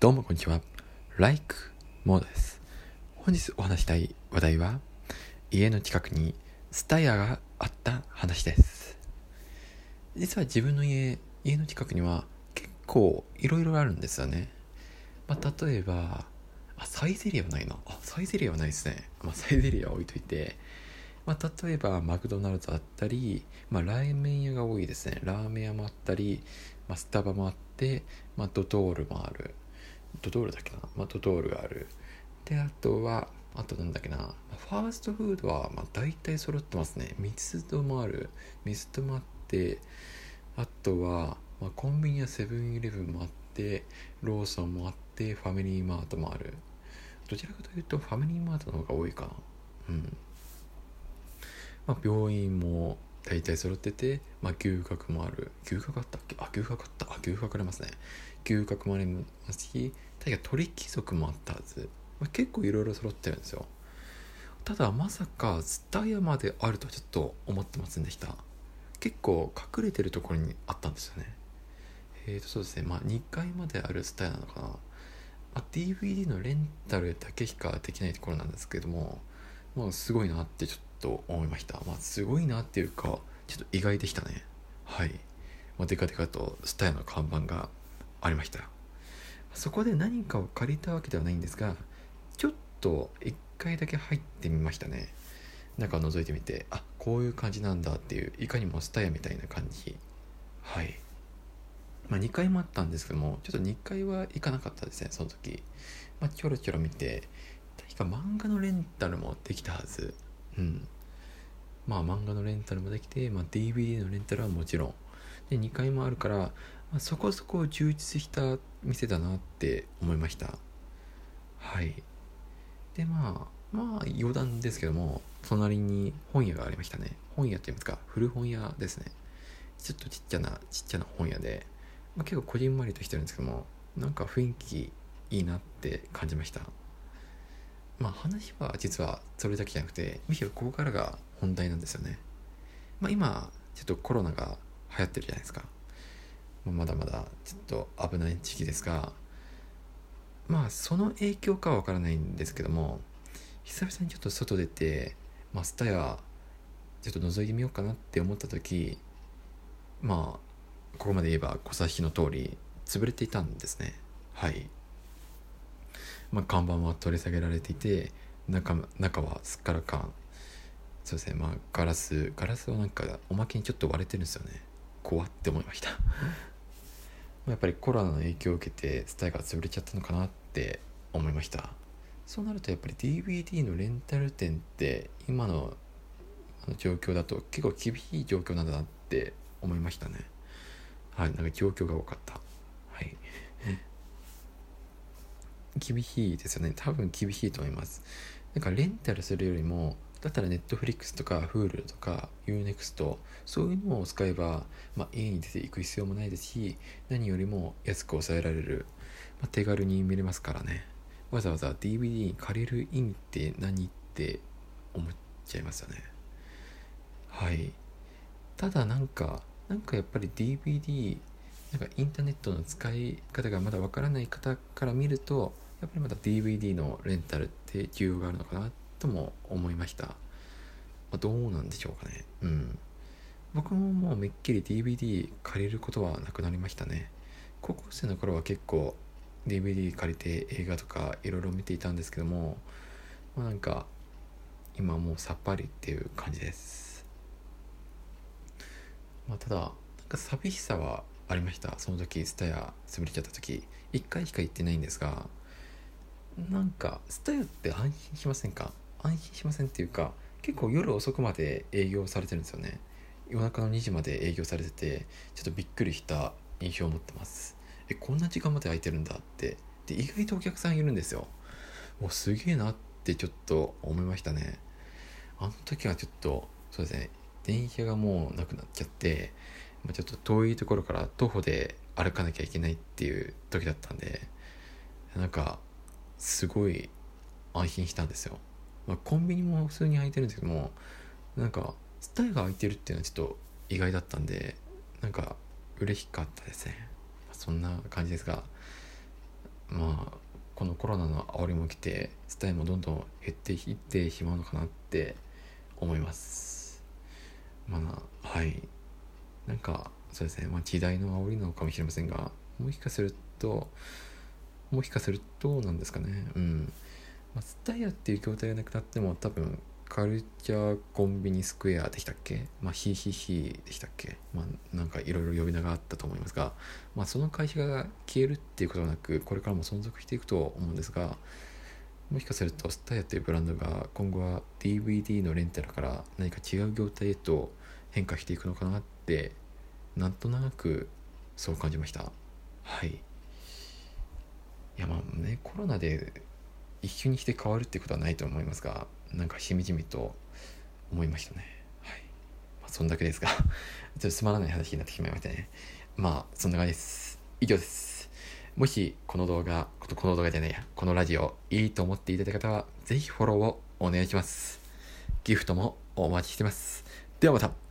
[0.00, 0.62] どうもこんにちは。
[1.18, 1.54] Like
[2.06, 2.62] モーです。
[3.16, 4.80] 本日お話したい話題は、
[5.50, 6.34] 家の近くに
[6.70, 8.96] スタイヤがあった話です。
[10.16, 12.24] 実は自分の家、家の近くには
[12.54, 14.48] 結構いろいろあるんですよね。
[15.28, 16.24] まあ、例えば、
[16.78, 17.76] あ、サイゼリアはないな。
[17.84, 19.06] あ、サイゼリアはないですね。
[19.22, 20.56] まあ、サイゼリアは置いといて、
[21.26, 25.20] まあ、例えばマクドナルドあったり、まあ、ラーメン屋が多いですね。
[25.24, 26.40] ラーメン屋もあったり、
[26.88, 28.02] まあ、スタバもあって、
[28.38, 29.54] まあ、ドトールもある。
[30.22, 31.86] ドトールだっけな、まあ、ドトールがある。
[32.44, 34.34] であとはあとなんだっけな？
[34.68, 37.14] ファーストフードはまあ大体揃ってますね。
[37.18, 38.30] ミスドもある。
[38.64, 39.80] ミスドもあって
[40.56, 43.84] あとは、まあ、コンビニやセブンイレブンもあって
[44.22, 46.54] ローソンもあってファミリーマートもある。
[47.28, 49.30] どちらかというとファミリーマートの方が多いかな。
[49.90, 50.16] うん。
[51.86, 55.50] まあ病院も大体揃ってて、まあ、牛角もある。
[55.64, 56.36] 牛角あったっけ？
[56.38, 57.06] あ牛角あった。
[57.06, 57.90] あ牛角ありますね。
[58.44, 61.88] 牛角もありますし確か鳥貴族もあったはず、
[62.18, 63.66] まあ、結構いろいろ揃ってるんですよ。
[64.64, 68.36] ただまさかツタヤまであるとはちょっと思ってませんでした。
[68.98, 71.34] 結構隠れてるところにあったんですよね。
[72.26, 72.82] えーとそうですね。
[72.82, 74.78] まあ2階まであるツタヤなのかな、ま
[75.56, 79.20] あ、DVD のレンタルだけしかできないところなんですけども
[79.74, 81.80] もうすごいなってちょっと思いました。
[81.86, 84.44] まあすごいなっていうかちょっと意外でしたね。
[84.84, 85.10] はい、
[85.78, 87.68] まあ、デカデカとスタヤの看板が
[88.20, 88.60] ありました。
[89.54, 91.74] そこで何かを借りたわけではないんですが
[92.36, 95.12] ちょっと一回だけ入ってみましたね。
[95.78, 99.96] 中を覗いてみてあこういう感じなんだっていういかにもスタヤみたいな感じ。
[100.62, 100.98] はい。
[102.08, 105.62] まあ2階もあったんですけどもちょっと2階は行かなかったですねその時。
[106.20, 107.28] まあちょろちょろ見て
[107.88, 110.14] 確か漫画のレンタルもできたはず。
[110.58, 110.88] うん。
[111.86, 114.94] まあ漫画のレンタルもできて、まあ、DVD のレンタルはもちろん。
[115.50, 116.52] で2階もあるから、ま
[116.96, 120.58] あ、そこそこ充実した店だなって思いました。
[121.58, 121.94] はい。
[122.94, 127.16] でまあまあ余談ですけども隣に本屋がありましたね。
[127.36, 129.06] 本屋って言いますか古本屋ですね。
[129.78, 131.66] ちょっとちっちゃなちっちゃな本屋で、
[132.16, 133.64] まあ、結構こじんまりとしてるんですけども
[133.96, 134.92] なんか雰囲気
[135.30, 136.60] いいなって感じました。
[138.00, 142.18] まあ話は実はそれだけじゃなくてむしろここからが本題なんですよね。
[143.00, 144.58] まあ今ちょっとコロナが
[144.90, 145.62] 流行ってるじゃないですか。
[146.64, 149.12] まだまだちょっと危ない時期ですが
[150.48, 153.00] まあその影響かはわからないんですけども
[153.64, 155.16] 久々にちょっと外出て
[155.52, 156.18] まあスタヤ
[157.02, 158.98] ちょっと覗いてみようかなって思った時
[160.02, 163.94] まあここまで言えば小差しの通り潰れていたんですね。
[164.34, 164.68] はい。
[166.32, 168.12] まあ看板は取り下げられていて
[168.48, 170.12] 中中はすっからかん。
[171.04, 171.34] そうですね。
[171.34, 174.62] まあガラスガラスはなんかおまけにちょっと割れてるんですよね。
[175.02, 175.90] 怖って思いました。
[177.46, 180.80] やっぱりコロナの影響を受けてスタイが潰れちゃったのかなって
[181.12, 181.72] 思いました。
[182.26, 185.76] そうなるとやっぱり DVD のレンタル店って今の
[186.76, 189.32] 状況だと結構厳しい状況なんだなって
[189.62, 190.24] 思いましたね。
[191.12, 191.34] はい。
[191.34, 192.34] なんか状況が多かった。
[192.92, 193.16] はい
[195.80, 196.72] 厳しいですよね。
[196.76, 198.02] 多分厳しいと思います。
[198.54, 204.64] なんかレンタルするよりもだったら Netflix とか Hulu とか Unext そういうのを使えば、
[204.94, 206.76] まあ、家に出ていく必要もないですし
[207.08, 208.86] 何よりも安く抑えられる、
[209.40, 210.84] まあ、手軽に見れますからね。
[211.30, 214.40] わざわざ DVD に借りる意味って何って
[214.94, 215.12] 思っ
[215.46, 216.02] ちゃいますよね。
[217.28, 217.72] はい。
[218.56, 221.16] ただなんかなんかやっぱり DVD
[221.72, 230.14] なんかインターネットの使い方がまだわからない方から見るとやっぱりまだ DVD のレンタルって需要があるのかなとも思いました、ま
[231.14, 232.24] あ、どうなんでしょうかね。
[232.42, 232.78] うん。
[233.54, 237.10] 僕ももうめっきり DVD 借りることはなくなりましたね。
[237.62, 238.94] 高校生の頃は結構
[239.46, 242.58] DVD 借りて映画とかいろいろ見ていたんですけども、
[243.36, 243.86] まあ、なんか
[244.78, 247.04] 今もうさっぱりっていう感じです、
[249.28, 249.70] まあ、ただなん
[250.08, 251.78] か寂しさはありました。
[251.78, 253.62] その時スタヤ潰れちゃった時。
[253.92, 255.26] 1回しか行ってないんですが
[256.48, 258.72] なんかスタヤって安心しませんか？
[259.02, 262.80] 安心しませんっていうか結構夜遅くまで営業されてるんですよね。
[263.28, 267.56] 夜中の2時まで営業されててちょっとびっくりした印象を持ってます。
[267.88, 269.56] えこんな時間まで空いてるんだって。
[269.86, 271.26] で意外とお客さんいるんですよ。
[272.00, 274.58] もうすげえなってちょっと思いましたね。
[275.38, 277.10] あの時はちょっとそうですね。
[277.44, 279.32] 電車がもうなくなっちゃって、
[279.92, 284.20] ちょっと遠いところから徒歩で歩かなきゃいけないっていう時だったんで
[285.16, 285.58] なんか
[286.20, 286.90] すごい
[287.54, 288.38] 安心したんですよ。
[288.86, 290.70] まあ、コンビニも普通に空いてるんですけども
[291.36, 293.38] なんかスタイルが空いてるっていうのはちょっと
[293.68, 294.56] 意外だったんで
[295.00, 295.36] なんか
[295.78, 296.88] 嬉しかったですね、
[297.32, 298.42] そんな感じですが
[299.68, 300.16] まあ
[300.54, 305.16] このコロナの煽りも来てスタイもどんどん減っていってしまうのかなって
[305.78, 306.84] 思います。
[307.66, 307.78] ま
[308.22, 308.60] あはい。
[309.46, 313.68] なんかそうですね、まあ、時代の煽りなのかもしれませんがもしかすると
[314.70, 316.26] もしかするとなんですかね。
[316.34, 316.72] うん。
[317.34, 319.58] まあ、スタイヤっていう筐体がなくなっても多分
[319.88, 322.46] カルチャーコンビニスクエアでしたっけ？
[322.60, 324.16] まあヒーヒーヒーでしたっけ？
[324.32, 326.52] まあなんかいろいろ呼び名があったと思いますが
[326.94, 331.16] まあその会社が消えるっていうことはなくこれからも存続していくと思うんですが
[332.10, 337.50] もしかするとスタイヤっていうブランドが今後は DVD のレンタルから何か違う業態へと
[337.90, 339.32] 変化していくのかなって
[339.96, 340.88] なんとなく
[341.36, 342.12] そう感じました。
[342.62, 343.00] はい。
[344.80, 346.10] いやまあねコロナで
[346.80, 350.14] 一瞬にして変わるってことはないと思いますがなんかしみじみと
[350.90, 351.44] 思いましたね。
[351.82, 352.00] はい、
[352.62, 353.28] まあ、そんだけですが。
[353.28, 355.50] ちょっとつまらない話になってしまいましたね。
[355.96, 357.20] まあそんな感じです。
[357.42, 358.08] 以上です。
[358.56, 360.66] もしこの動画この動画じゃないや。
[360.74, 364.60] このラジオいいと思っていただいた方はぜひフォローをお願いします。
[365.24, 366.86] ギフトもお待ちしてます。
[367.20, 367.69] ではまた。